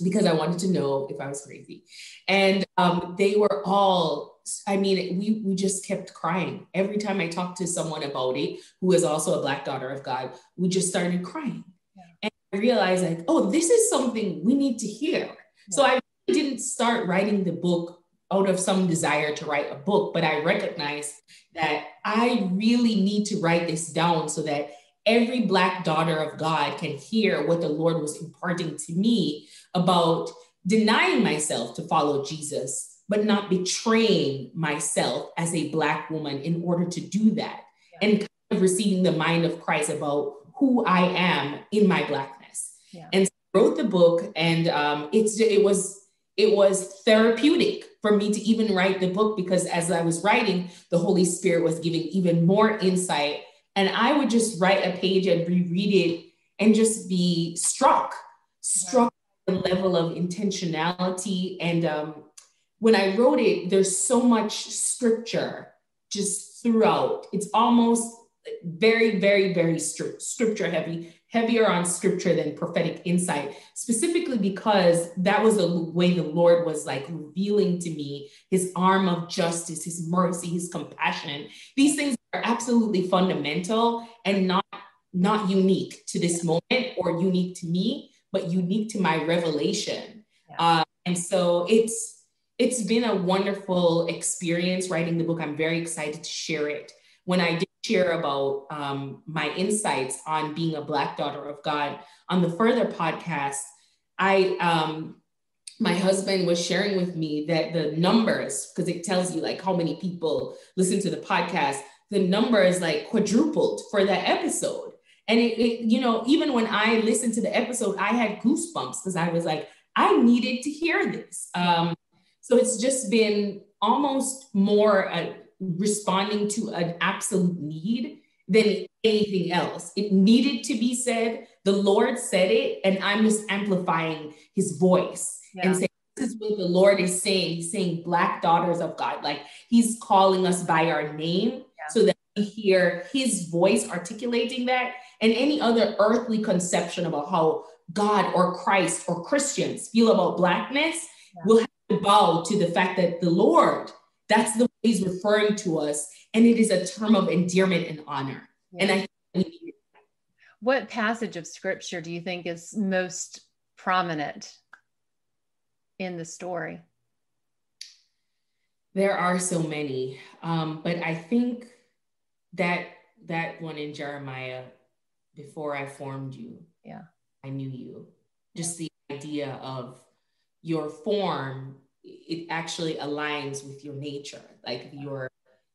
[0.04, 1.84] because I wanted to know if I was crazy.
[2.28, 4.36] And um, they were all
[4.68, 8.60] I mean, we we just kept crying every time I talked to someone about it,
[8.80, 10.34] who is also a black daughter of God.
[10.56, 11.64] We just started crying,
[11.96, 12.04] yeah.
[12.24, 15.26] and I realized like, oh, this is something we need to hear.
[15.26, 15.34] Yeah.
[15.72, 20.14] So I didn't start writing the book out of some desire to write a book,
[20.14, 21.14] but I recognized
[21.56, 24.72] that I really need to write this down so that
[25.06, 30.30] every black daughter of God can hear what the Lord was imparting to me about
[30.66, 36.86] denying myself to follow Jesus but not betraying myself as a Black woman in order
[36.86, 37.62] to do that
[37.94, 38.08] yeah.
[38.08, 42.76] and kind of receiving the mind of Christ about who I am in my Blackness.
[42.92, 43.08] Yeah.
[43.14, 46.02] And so I wrote the book, and um, it's it was
[46.38, 50.70] it was therapeutic for me to even write the book because as I was writing,
[50.90, 53.42] the Holy Spirit was giving even more insight.
[53.76, 56.26] And I would just write a page and reread it
[56.60, 58.16] and just be struck,
[58.62, 59.12] struck
[59.48, 62.24] the level of intentionality and um,
[62.80, 65.70] when I wrote it, there's so much scripture
[66.12, 67.28] just throughout.
[67.32, 68.16] It's almost
[68.64, 75.58] very, very, very scripture heavy, heavier on scripture than prophetic insight, specifically because that was
[75.58, 80.48] the way the Lord was like revealing to me his arm of justice, his mercy,
[80.48, 81.48] his compassion.
[81.76, 84.66] These things are absolutely fundamental and not
[85.14, 90.26] not unique to this moment or unique to me, but unique to my revelation.
[90.50, 90.56] Yeah.
[90.60, 91.98] Uh, and so it's
[92.58, 95.42] it's been a wonderful experience writing the book.
[95.42, 96.94] I'm very excited to share it.
[97.26, 102.00] When I did share about um, my insights on being a Black daughter of God
[102.30, 103.62] on the Further podcast,
[104.18, 105.22] I um,
[105.80, 109.76] my husband was sharing with me that the numbers, because it tells you like how
[109.76, 114.94] many people listen to the podcast, the numbers like quadrupled for that episode.
[115.28, 119.02] And it, it, you know, even when I listened to the episode, I had goosebumps
[119.02, 121.50] because I was like, I needed to hear this.
[121.56, 121.96] Um,
[122.42, 129.92] so it's just been almost more uh, responding to an absolute need than anything else.
[129.96, 131.48] It needed to be said.
[131.64, 135.68] The Lord said it, and I'm just amplifying his voice yeah.
[135.68, 137.56] and saying, This is what the Lord is saying.
[137.56, 139.24] He's saying, Black daughters of God.
[139.24, 141.88] Like he's calling us by our name yeah.
[141.90, 147.66] so that we hear his voice articulating that and any other earthly conception about how
[147.94, 151.42] God or Christ or Christians feel about Blackness, yeah.
[151.46, 153.92] we'll have to bow to the fact that the Lord,
[154.30, 156.10] that's the way He's referring to us.
[156.34, 158.48] And it is a term of endearment and honor.
[158.72, 158.84] Yeah.
[158.84, 159.08] And I
[160.66, 163.42] what passage of scripture do you think is most
[163.78, 164.52] prominent
[166.00, 166.82] in the story?
[168.96, 171.68] There are so many, um, but I think
[172.54, 172.88] that
[173.28, 174.64] that one in Jeremiah,
[175.36, 177.04] before I formed you, yeah,
[177.44, 178.08] I knew you.
[178.58, 180.02] Just the idea of
[180.64, 185.30] your form, it actually aligns with your nature, like your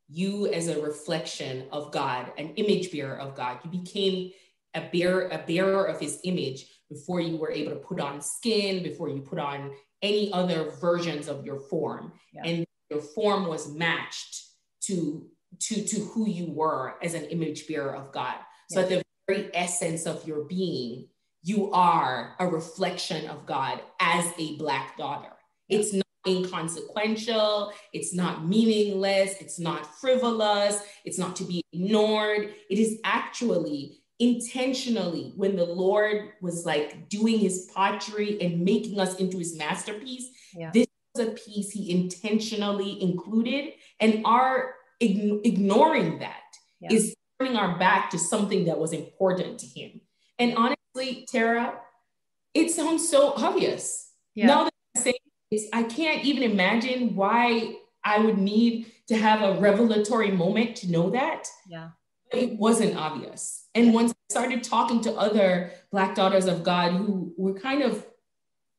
[0.08, 3.58] you as a reflection of God, an image bearer of God.
[3.64, 4.32] You became
[4.74, 8.82] a bearer, a bearer of his image before you were able to put on skin,
[8.82, 9.70] before you put on
[10.02, 12.12] any other versions of your form.
[12.32, 12.42] Yeah.
[12.44, 14.42] And your form was matched
[14.82, 15.26] to,
[15.60, 18.34] to, to who you were as an image bearer of God.
[18.70, 21.08] So at the very essence of your being,
[21.42, 25.30] you are a reflection of God as a Black daughter.
[25.68, 25.78] Yeah.
[25.78, 32.54] It's not inconsequential, it's not meaningless, it's not frivolous, it's not to be ignored.
[32.68, 39.16] It is actually intentionally when the Lord was like doing his pottery and making us
[39.16, 40.28] into his masterpiece.
[40.54, 40.70] Yeah.
[40.72, 46.42] This was a piece he intentionally included, and our ign- ignoring that
[46.80, 46.92] yeah.
[46.92, 50.02] is turning our back to something that was important to him.
[50.38, 51.78] And honestly, Tara,
[52.52, 54.10] it sounds so obvious.
[54.34, 54.46] Yeah.
[54.46, 55.14] Now that I say
[55.50, 60.90] this, I can't even imagine why I would need to have a revelatory moment to
[60.90, 61.48] know that.
[61.68, 61.90] Yeah.
[62.32, 63.66] It wasn't obvious.
[63.74, 68.06] And once I started talking to other Black daughters of God who were kind of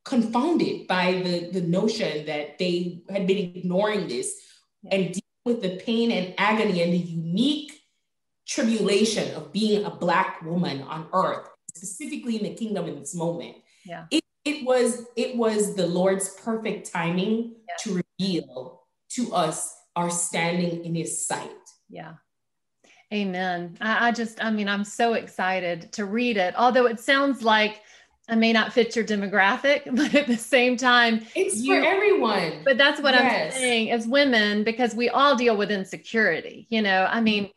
[0.05, 4.35] confounded by the, the notion that they had been ignoring this
[4.83, 4.95] yeah.
[4.95, 7.81] and dealing with the pain and agony and the unique
[8.47, 13.57] tribulation of being a Black woman on earth, specifically in the kingdom in this moment.
[13.85, 14.05] Yeah.
[14.11, 17.75] It, it was it was the Lord's perfect timing yeah.
[17.81, 21.49] to reveal to us our standing in his sight.
[21.89, 22.13] Yeah.
[23.13, 23.77] Amen.
[23.81, 26.53] I, I, just, I mean, I'm so excited to read it.
[26.57, 27.81] Although it sounds like
[28.29, 32.61] I may not fit your demographic, but at the same time, it's you, for everyone.
[32.63, 33.53] But that's what yes.
[33.53, 36.67] I'm saying as women, because we all deal with insecurity.
[36.69, 37.51] You know, I mean,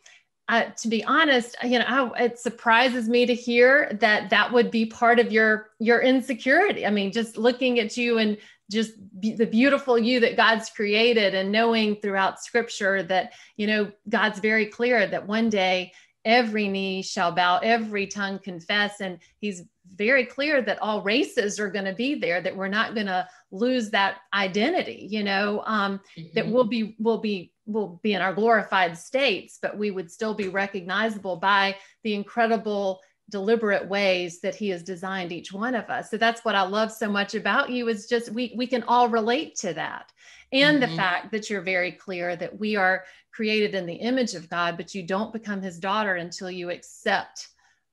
[0.48, 4.70] uh, to be honest, you know, I, it surprises me to hear that that would
[4.70, 6.86] be part of your your insecurity.
[6.86, 8.36] I mean, just looking at you and
[8.70, 13.92] just be the beautiful you that God's created and knowing throughout scripture that, you know,
[14.08, 15.92] God's very clear that one day
[16.24, 19.00] every knee shall bow, every tongue confess.
[19.00, 19.62] And he's
[19.94, 23.28] very clear that all races are going to be there, that we're not going to
[23.50, 26.28] lose that identity, you know, um, mm-hmm.
[26.34, 30.34] that we'll be, we'll be, we'll be in our glorified states, but we would still
[30.34, 33.00] be recognizable by the incredible
[33.30, 36.92] deliberate ways that he has designed each one of us so that's what i love
[36.92, 40.12] so much about you is just we we can all relate to that
[40.52, 40.90] and mm-hmm.
[40.90, 44.76] the fact that you're very clear that we are created in the image of god
[44.76, 47.48] but you don't become his daughter until you accept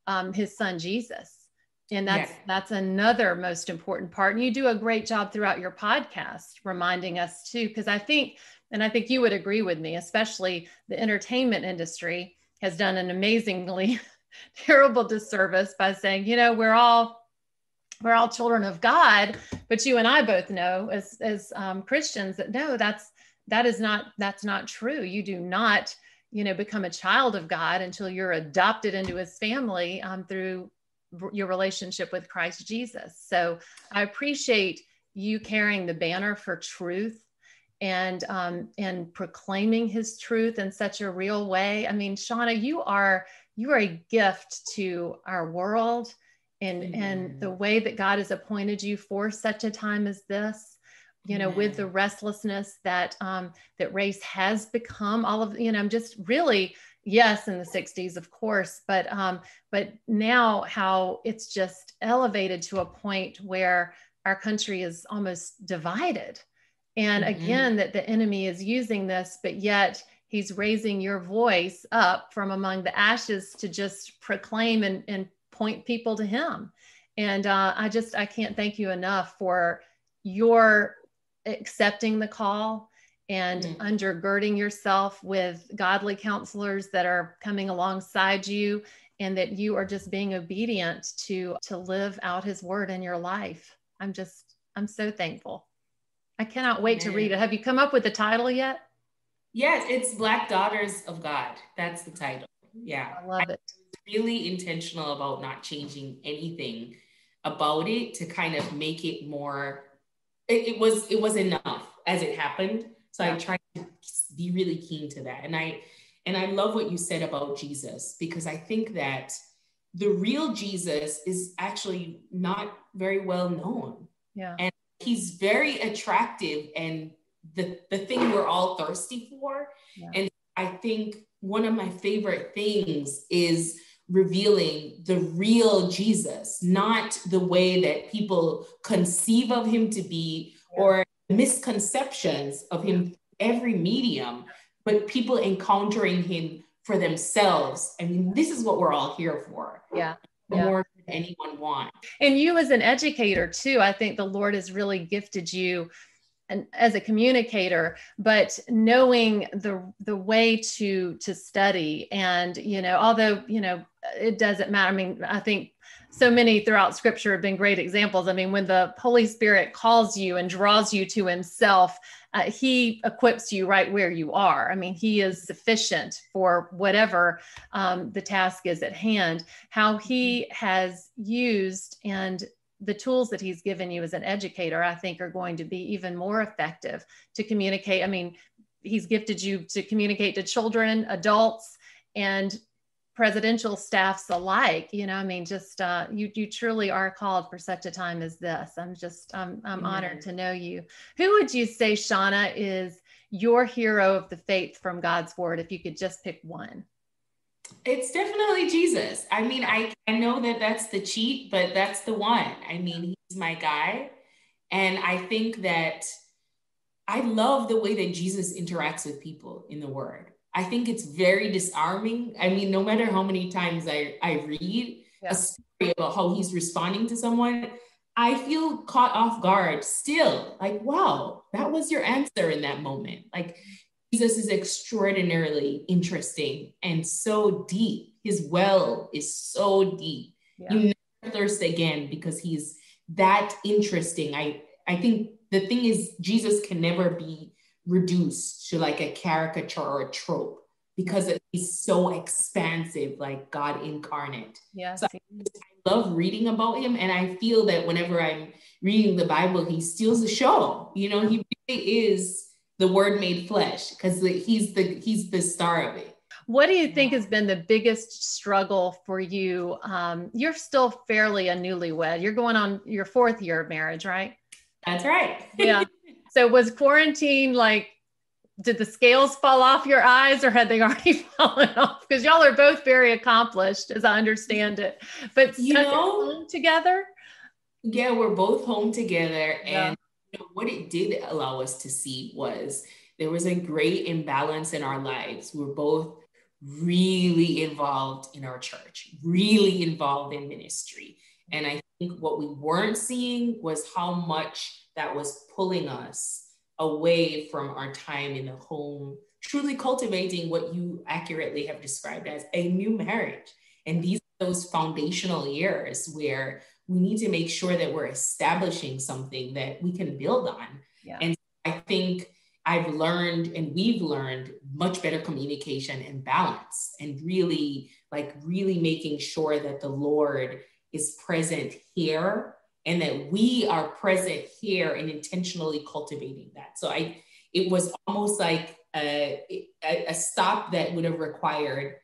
[0.08, 1.48] um, his son jesus
[1.92, 2.38] and that's yeah.
[2.46, 7.20] that's another most important part and you do a great job throughout your podcast reminding
[7.20, 8.38] us too because i think
[8.72, 13.10] and i think you would agree with me especially the entertainment industry has done an
[13.10, 14.00] amazingly
[14.56, 17.20] terrible disservice by saying, you know, we're all
[18.02, 19.38] we're all children of God,
[19.70, 23.12] but you and I both know as as um, Christians that no, that's
[23.48, 25.02] that is not that's not true.
[25.02, 25.96] You do not,
[26.32, 30.72] you know, become a child of God until you're adopted into His family um, through
[31.34, 33.22] your relationship with Christ Jesus.
[33.28, 33.60] So
[33.92, 34.82] I appreciate
[35.14, 37.22] you carrying the banner for truth
[37.82, 41.88] and um, and proclaiming His truth in such a real way.
[41.88, 46.13] I mean, Shauna, you are you are a gift to our world
[46.62, 47.04] and Amen.
[47.04, 50.78] and the way that God has appointed you for such a time as this
[51.26, 55.80] you know with the restlessness that um that race has become all of you know
[55.80, 59.39] i'm just really yes in the 60s of course but um
[59.72, 63.94] but now how it's just elevated to a point where
[64.26, 66.39] our country is almost divided
[66.98, 67.44] and mm-hmm.
[67.44, 72.52] again that the enemy is using this but yet he's raising your voice up from
[72.52, 76.72] among the ashes to just proclaim and, and point people to him
[77.18, 79.82] and uh, i just i can't thank you enough for
[80.24, 80.96] your
[81.46, 82.90] accepting the call
[83.30, 83.82] and mm-hmm.
[83.82, 88.84] undergirding yourself with godly counselors that are coming alongside you
[89.20, 93.18] and that you are just being obedient to to live out his word in your
[93.18, 95.68] life i'm just i'm so thankful
[96.42, 98.82] i cannot wait to read it have you come up with the title yet
[99.54, 101.58] Yes, it's Black Daughters of God.
[101.76, 102.48] That's the title.
[102.74, 103.16] Yeah.
[103.22, 103.60] I love it.
[104.08, 106.96] really intentional about not changing anything
[107.44, 109.84] about it to kind of make it more
[110.48, 113.86] it, it was it was enough as it happened so i tried to
[114.36, 115.80] be really keen to that and i
[116.26, 119.34] and i love what you said about jesus because i think that
[119.96, 124.71] the real jesus is actually not very well known yeah and
[125.02, 127.12] he's very attractive and
[127.56, 130.10] the the thing we're all thirsty for yeah.
[130.14, 133.80] and i think one of my favorite things is
[134.12, 141.04] revealing the real Jesus, not the way that people conceive of him to be or
[141.30, 144.46] misconceptions of him every medium,
[144.84, 147.96] but people encountering him for themselves.
[148.00, 149.82] I mean, this is what we're all here for.
[149.94, 150.16] Yeah.
[150.50, 150.66] yeah.
[150.66, 151.94] More anyone want.
[152.20, 155.90] And you as an educator too, I think the Lord has really gifted you
[156.52, 162.98] and as a communicator but knowing the the way to to study and you know
[162.98, 163.84] although you know
[164.20, 165.72] it doesn't matter i mean i think
[166.12, 168.28] so many throughout scripture have been great examples.
[168.28, 171.97] I mean when the holy spirit calls you and draws you to himself
[172.34, 174.71] uh, he equips you right where you are.
[174.71, 177.39] I mean he is sufficient for whatever
[177.74, 179.45] um, the task is at hand.
[179.69, 182.43] How he has used and
[182.82, 185.93] the tools that he's given you as an educator, I think, are going to be
[185.93, 188.04] even more effective to communicate.
[188.04, 188.36] I mean,
[188.82, 191.78] he's gifted you to communicate to children, adults,
[192.15, 192.58] and
[193.22, 194.90] presidential staffs alike.
[194.92, 198.24] You know, I mean, just uh, you you truly are called for such a time
[198.24, 198.72] as this.
[198.80, 200.82] I'm just I'm I'm honored to know you.
[201.18, 205.60] Who would you say, Shauna, is your hero of the faith from God's word?
[205.60, 206.84] If you could just pick one.
[207.86, 209.28] It's definitely Jesus.
[209.32, 212.56] I mean, I, I know that that's the cheat, but that's the one.
[212.68, 214.10] I mean, he's my guy.
[214.72, 216.08] And I think that
[217.08, 220.31] I love the way that Jesus interacts with people in the word.
[220.54, 222.36] I think it's very disarming.
[222.40, 225.32] I mean, no matter how many times I, I read yeah.
[225.32, 227.68] a story about how he's responding to someone,
[228.18, 230.58] I feel caught off guard still.
[230.60, 233.26] Like, wow, that was your answer in that moment.
[233.34, 233.58] Like,
[234.14, 238.16] Jesus is extraordinarily interesting and so deep.
[238.24, 240.34] His well is so deep.
[240.58, 240.74] Yeah.
[240.74, 242.78] You never thirst again because he's
[243.16, 244.36] that interesting.
[244.36, 247.54] I I think the thing is Jesus can never be
[247.88, 250.62] reduced to like a caricature or a trope
[250.98, 254.60] because he's so expansive, like God incarnate.
[254.74, 254.96] Yeah.
[254.96, 255.20] So I,
[255.88, 259.82] I love reading about him, and I feel that whenever I'm reading the Bible, he
[259.82, 260.91] steals the show.
[260.96, 265.89] You know, he really is the word made flesh because he's the he's the star
[265.89, 266.17] of it.
[266.48, 269.78] What do you think has been the biggest struggle for you?
[269.84, 272.22] Um, you're still fairly a newlywed.
[272.22, 274.36] You're going on your fourth year of marriage right?
[274.86, 275.46] That's right.
[275.58, 275.84] Yeah
[276.32, 277.89] so was quarantine like
[278.60, 282.44] did the scales fall off your eyes or had they already fallen off because y'all
[282.44, 285.02] are both very accomplished as i understand it
[285.36, 287.06] but you know together
[287.84, 289.88] yeah we're both home together yeah.
[289.89, 289.98] and
[290.38, 292.84] know, what it did allow us to see was
[293.20, 295.52] there was a great imbalance in our lives.
[295.54, 296.17] We're both
[296.62, 301.17] really involved in our church, really involved in ministry.
[301.52, 306.48] And I think what we weren't seeing was how much that was pulling us
[306.80, 312.44] away from our time in the home, truly cultivating what you accurately have described as
[312.54, 313.52] a new marriage.
[313.86, 319.00] And these are those foundational years where we need to make sure that we're establishing
[319.00, 320.68] something that we can build on.
[321.04, 321.20] Yeah.
[321.22, 322.28] And I think
[322.66, 329.20] I've learned and we've learned much better communication and balance and really like really making
[329.20, 335.86] sure that the Lord is present here and that we are present here and intentionally
[335.91, 336.78] cultivating that.
[336.78, 337.22] So I
[337.54, 341.96] it was almost like a, a, stop that would have required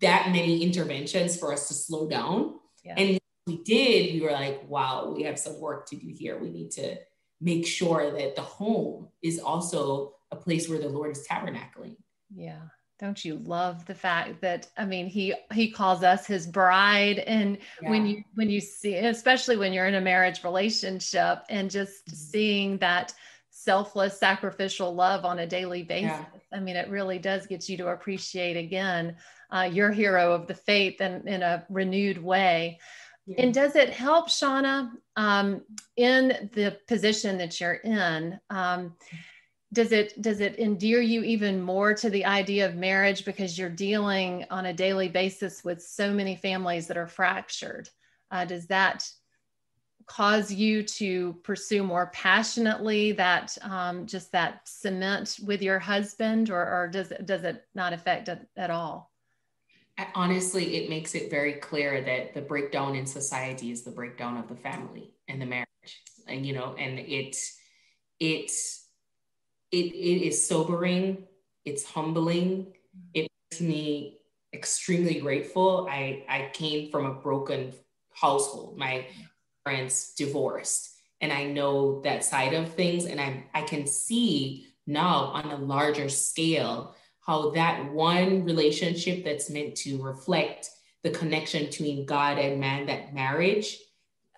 [0.00, 2.54] that many interventions for us to slow down.
[2.84, 2.94] Yeah.
[2.96, 6.38] And we did, we were like, wow, we have some work to do here.
[6.38, 6.96] We need to
[7.40, 11.96] make sure that the home is also a place where the Lord is tabernacling.
[12.34, 12.62] Yeah.
[12.98, 17.58] Don't you love the fact that I mean he he calls us his bride and
[17.82, 17.90] yeah.
[17.90, 22.16] when you when you see especially when you're in a marriage relationship and just mm-hmm.
[22.16, 23.12] seeing that
[23.50, 26.24] selfless sacrificial love on a daily basis yeah.
[26.52, 29.16] I mean it really does get you to appreciate again
[29.50, 32.78] uh, your hero of the faith and in a renewed way
[33.26, 33.42] yeah.
[33.42, 35.62] And does it help, Shauna, um,
[35.96, 38.38] in the position that you're in?
[38.50, 38.94] Um,
[39.72, 43.68] does it does it endear you even more to the idea of marriage because you're
[43.68, 47.88] dealing on a daily basis with so many families that are fractured?
[48.30, 49.08] Uh, does that
[50.06, 56.62] cause you to pursue more passionately that um, just that cement with your husband, or,
[56.62, 59.10] or does it does it not affect it at all?
[60.14, 64.46] honestly, it makes it very clear that the breakdown in society is the breakdown of
[64.46, 65.66] the family and the marriage.
[66.28, 67.36] And you know, and it
[68.20, 68.50] it
[69.72, 71.24] it it is sobering,
[71.64, 72.74] it's humbling,
[73.14, 74.18] it makes me
[74.52, 75.88] extremely grateful.
[75.90, 77.72] I I came from a broken
[78.12, 78.78] household.
[78.78, 79.06] My
[79.64, 80.94] parents divorced.
[81.20, 83.06] And I know that side of things.
[83.06, 89.50] And I, I can see now on a larger scale how that one relationship that's
[89.50, 90.70] meant to reflect
[91.02, 93.78] the connection between God and man, that marriage,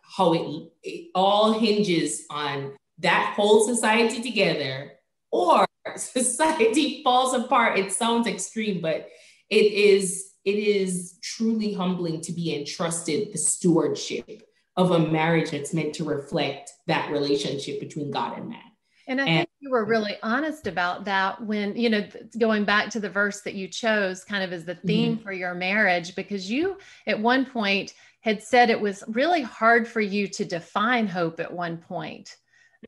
[0.03, 4.93] how it, it all hinges on that whole society together
[5.31, 5.66] or
[5.97, 7.79] society falls apart.
[7.79, 9.09] It sounds extreme, but
[9.51, 14.43] it is it is truly humbling to be entrusted the stewardship
[14.76, 18.61] of a marriage that's meant to reflect that relationship between God and man.
[19.09, 22.07] And I and, think you were really honest about that when, you know,
[22.39, 25.22] going back to the verse that you chose kind of as the theme mm-hmm.
[25.22, 30.01] for your marriage, because you at one point had said it was really hard for
[30.01, 32.37] you to define hope at one point.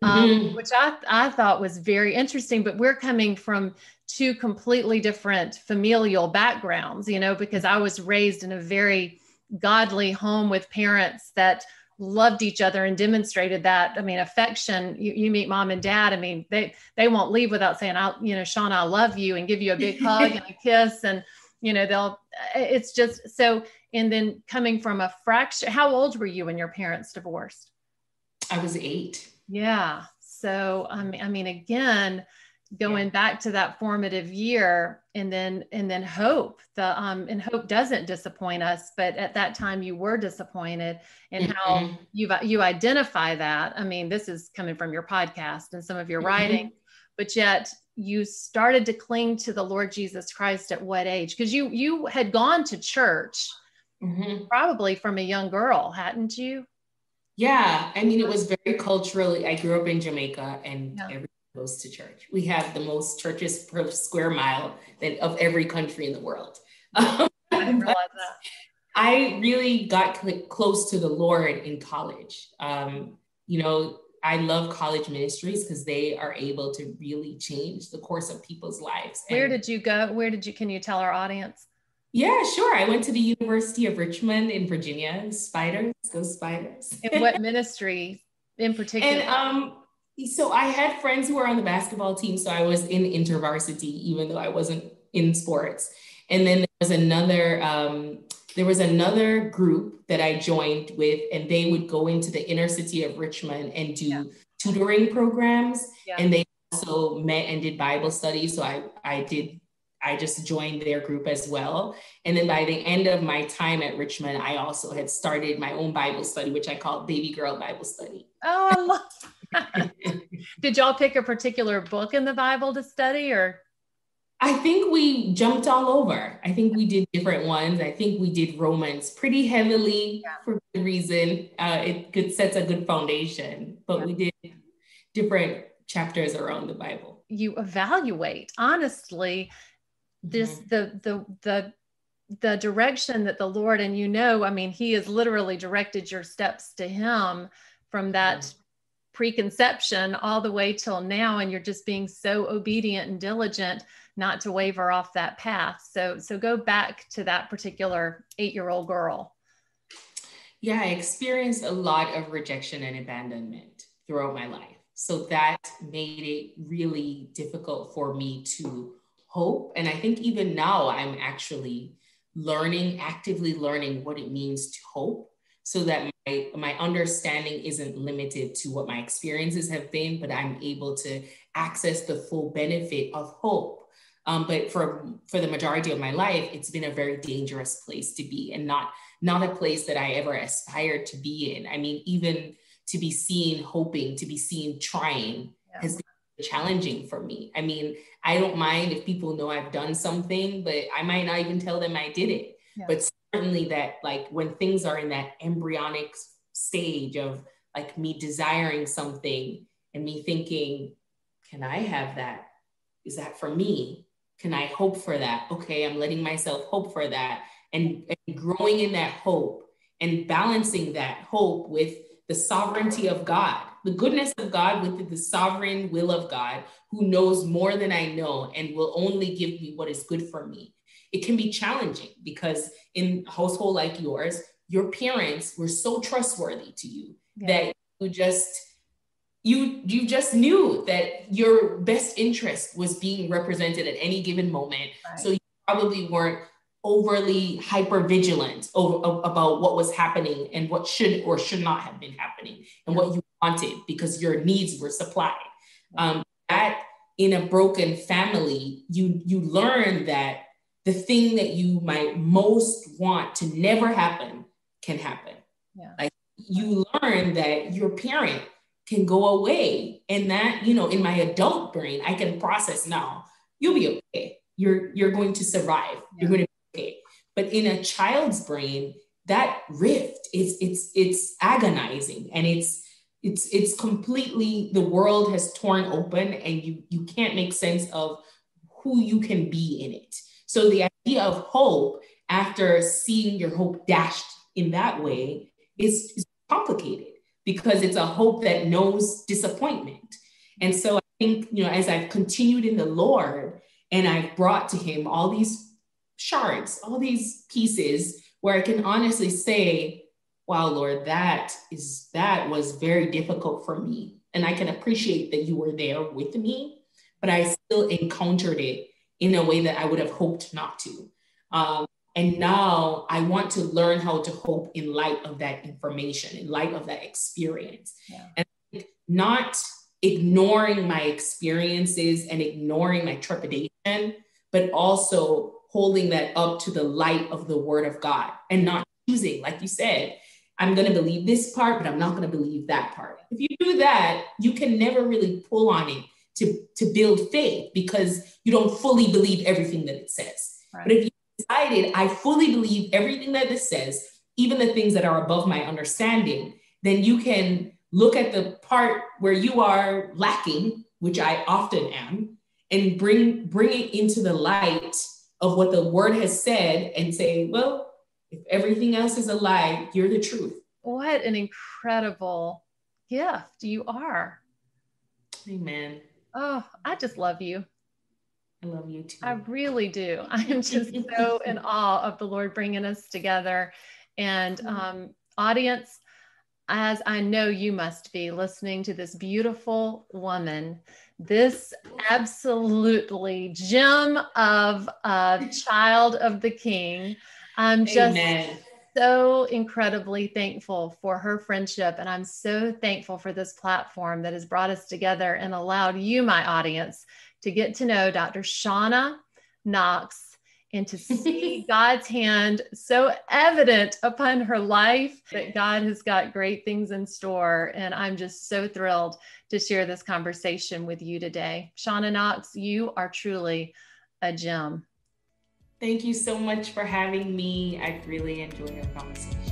[0.03, 0.57] Um, mm-hmm.
[0.57, 2.63] which I, I thought was very interesting.
[2.63, 3.75] But we're coming from
[4.07, 9.21] two completely different familial backgrounds, you know, because I was raised in a very
[9.59, 11.65] godly home with parents that
[11.99, 16.15] loved each other and demonstrated that i mean affection you, you meet mom and dad
[16.15, 19.37] i mean they they won't leave without saying i you know sean i love you
[19.37, 21.23] and give you a big hug and a kiss and
[21.61, 22.19] you know they'll
[22.55, 23.63] it's just so
[23.93, 27.71] and then coming from a fraction how old were you when your parents divorced
[28.51, 32.25] i was eight yeah so i mean i mean again
[32.79, 33.11] going yeah.
[33.11, 38.07] back to that formative year and then and then hope the um and hope doesn't
[38.07, 41.01] disappoint us but at that time you were disappointed
[41.33, 41.53] and mm-hmm.
[41.53, 45.97] how you you identify that i mean this is coming from your podcast and some
[45.97, 46.29] of your mm-hmm.
[46.29, 46.73] writing
[47.19, 51.53] but yet you started to cling to the lord jesus christ at what age because
[51.53, 53.49] you you had gone to church
[54.01, 54.45] mm-hmm.
[54.47, 56.65] probably from a young girl hadn't you
[57.41, 61.17] yeah i mean it was very culturally i grew up in jamaica and yeah.
[61.17, 62.29] every goes to church.
[62.33, 66.59] We have the most churches per square mile than of every country in the world.
[66.95, 68.37] I didn't realize that.
[68.97, 72.49] I really got cl- close to the Lord in college.
[72.59, 77.99] Um, you know, I love college ministries because they are able to really change the
[77.99, 79.25] course of people's lives.
[79.29, 80.13] Where did you go?
[80.13, 80.53] Where did you?
[80.53, 81.67] Can you tell our audience?
[82.13, 82.75] Yeah, sure.
[82.75, 85.33] I went to the University of Richmond in Virginia.
[85.33, 86.99] Spiders, go spiders.
[87.05, 88.25] and what ministry
[88.59, 89.23] in particular?
[89.23, 89.77] And um,
[90.27, 93.85] so I had friends who were on the basketball team, so I was in intervarsity,
[93.85, 95.93] even though I wasn't in sports.
[96.29, 98.19] And then there was another um,
[98.57, 102.69] there was another group that I joined with, and they would go into the inner
[102.69, 104.25] city of Richmond and do yeah.
[104.59, 105.87] tutoring programs.
[106.07, 106.17] Yeah.
[106.19, 108.49] And they also met and did Bible study.
[108.49, 109.61] So I I did
[110.03, 111.95] I just joined their group as well.
[112.25, 115.73] And then by the end of my time at Richmond, I also had started my
[115.73, 118.29] own Bible study, which I called Baby Girl Bible Study.
[118.43, 119.91] Oh, I love
[120.61, 123.61] Did y'all pick a particular book in the Bible to study or?
[124.43, 126.41] I think we jumped all over.
[126.43, 127.81] I think we did different ones.
[127.81, 130.37] I think we did Romans pretty heavily yeah.
[130.45, 131.51] for good reason.
[131.59, 134.05] Uh, it good, sets a good foundation, but yeah.
[134.07, 134.55] we did
[135.13, 137.23] different chapters around the Bible.
[137.29, 139.51] You evaluate honestly
[140.23, 140.69] this mm-hmm.
[140.69, 141.73] the the the
[142.41, 146.23] the direction that the Lord and you know, I mean, He has literally directed your
[146.23, 147.49] steps to Him
[147.91, 148.53] from that
[149.13, 153.83] preconception all the way till now and you're just being so obedient and diligent
[154.17, 155.85] not to waver off that path.
[155.91, 159.35] So so go back to that particular 8-year-old girl.
[160.61, 164.77] Yeah i experienced a lot of rejection and abandonment throughout my life.
[164.95, 168.95] So that made it really difficult for me to
[169.31, 171.95] hope and i think even now i'm actually
[172.35, 175.31] learning actively learning what it means to hope
[175.63, 180.59] so that my, my understanding isn't limited to what my experiences have been, but I'm
[180.61, 181.23] able to
[181.55, 183.89] access the full benefit of hope.
[184.27, 188.15] Um, but for for the majority of my life, it's been a very dangerous place
[188.15, 188.91] to be, and not
[189.23, 191.67] not a place that I ever aspired to be in.
[191.67, 192.55] I mean, even
[192.89, 195.83] to be seen hoping, to be seen trying, yeah.
[195.83, 196.10] has been
[196.41, 197.53] challenging for me.
[197.57, 201.39] I mean, I don't mind if people know I've done something, but I might not
[201.39, 202.57] even tell them I did it.
[202.77, 202.87] Yeah.
[202.89, 206.15] But certainly that like when things are in that embryonic
[206.53, 207.43] stage of
[207.77, 209.65] like me desiring something
[209.95, 210.95] and me thinking,
[211.51, 212.47] can I have that?
[213.05, 214.07] Is that for me?
[214.39, 215.47] Can I hope for that?
[215.51, 219.65] Okay, I'm letting myself hope for that and, and growing in that hope
[220.01, 221.95] and balancing that hope with
[222.29, 227.09] the sovereignty of God, the goodness of God with the sovereign will of God, who
[227.09, 230.75] knows more than I know and will only give me what is good for me
[231.13, 236.73] it can be challenging because in a household like yours, your parents were so trustworthy
[236.77, 237.47] to you yeah.
[237.47, 238.49] that you just
[239.43, 244.91] you you just knew that your best interest was being represented at any given moment
[245.09, 245.19] right.
[245.19, 246.41] so you probably weren't
[246.85, 251.99] overly hyper vigilant over, about what was happening and what should or should not have
[251.99, 255.35] been happening and what you wanted because your needs were supplied.
[255.97, 256.83] Um, that
[257.19, 260.45] in a broken family you you learn that
[260.85, 264.45] the thing that you might most want to never happen
[264.83, 265.35] can happen.
[265.75, 265.93] Yeah.
[265.99, 268.43] like you learn that your parent
[268.89, 273.25] can go away and that you know in my adult brain i can process now
[273.61, 274.39] you'll be okay.
[274.57, 275.95] You're you're going to survive.
[275.95, 276.19] Yeah.
[276.19, 276.97] you're going to be okay.
[277.37, 278.95] But in a child's brain
[279.27, 282.83] that rift is it's it's agonizing and it's
[283.23, 288.19] it's it's completely the world has torn open and you you can't make sense of
[288.83, 290.15] who you can be in it
[290.47, 296.27] so the idea of hope after seeing your hope dashed in that way is, is
[296.49, 297.07] complicated
[297.45, 300.15] because it's a hope that knows disappointment.
[300.61, 303.61] And so I think, you know, as I've continued in the Lord
[303.91, 305.73] and I've brought to Him all these
[306.17, 310.00] shards, all these pieces where I can honestly say,
[310.51, 314.17] wow, Lord, that is, that was very difficult for me.
[314.35, 316.83] And I can appreciate that you were there with me,
[317.21, 318.89] but I still encountered it
[319.21, 321.09] in a way that I would have hoped not to.
[321.53, 321.87] Um,
[322.17, 326.49] and now I want to learn how to hope in light of that information, in
[326.49, 327.95] light of that experience.
[328.09, 328.27] Yeah.
[328.37, 329.57] And not
[330.03, 334.17] ignoring my experiences and ignoring my trepidation,
[334.51, 338.83] but also holding that up to the light of the word of God and not
[339.09, 340.17] choosing, like you said,
[340.61, 343.21] I'm going to believe this part, but I'm not going to believe that part.
[343.31, 346.05] If you do that, you can never really pull on it
[346.37, 350.59] to, to build faith because you don't fully believe everything that it says.
[350.73, 350.85] Right.
[350.85, 354.07] But if you decided I fully believe everything that this says,
[354.37, 359.03] even the things that are above my understanding, then you can look at the part
[359.19, 362.37] where you are lacking, which I often am,
[362.71, 364.97] and bring bring it into the light
[365.41, 367.90] of what the word has said and say, well,
[368.31, 370.61] if everything else is a lie, you're the truth.
[370.83, 372.65] What an incredible
[373.09, 374.41] gift you are.
[375.49, 376.01] Amen.
[376.35, 377.65] Oh, I just love you.
[378.63, 379.19] I love you too.
[379.23, 380.25] I really do.
[380.31, 383.73] I'm just so in awe of the Lord bringing us together.
[384.19, 384.69] And mm-hmm.
[384.69, 386.01] um, audience,
[386.69, 390.79] as I know you must be listening to this beautiful woman,
[391.19, 391.75] this
[392.09, 397.17] absolutely gem of a child of the King.
[397.61, 398.57] I'm just Amen.
[398.97, 401.97] so incredibly thankful for her friendship.
[401.99, 406.23] And I'm so thankful for this platform that has brought us together and allowed you,
[406.23, 407.05] my audience,
[407.43, 408.41] to get to know Dr.
[408.41, 409.17] Shauna
[409.67, 410.39] Knox
[410.73, 416.65] and to see God's hand so evident upon her life that God has got great
[416.65, 417.73] things in store.
[417.75, 419.19] And I'm just so thrilled
[419.51, 421.75] to share this conversation with you today.
[421.77, 423.75] Shauna Knox, you are truly
[424.23, 424.87] a gem.
[425.81, 427.81] Thank you so much for having me.
[427.83, 429.50] I really enjoyed our conversation.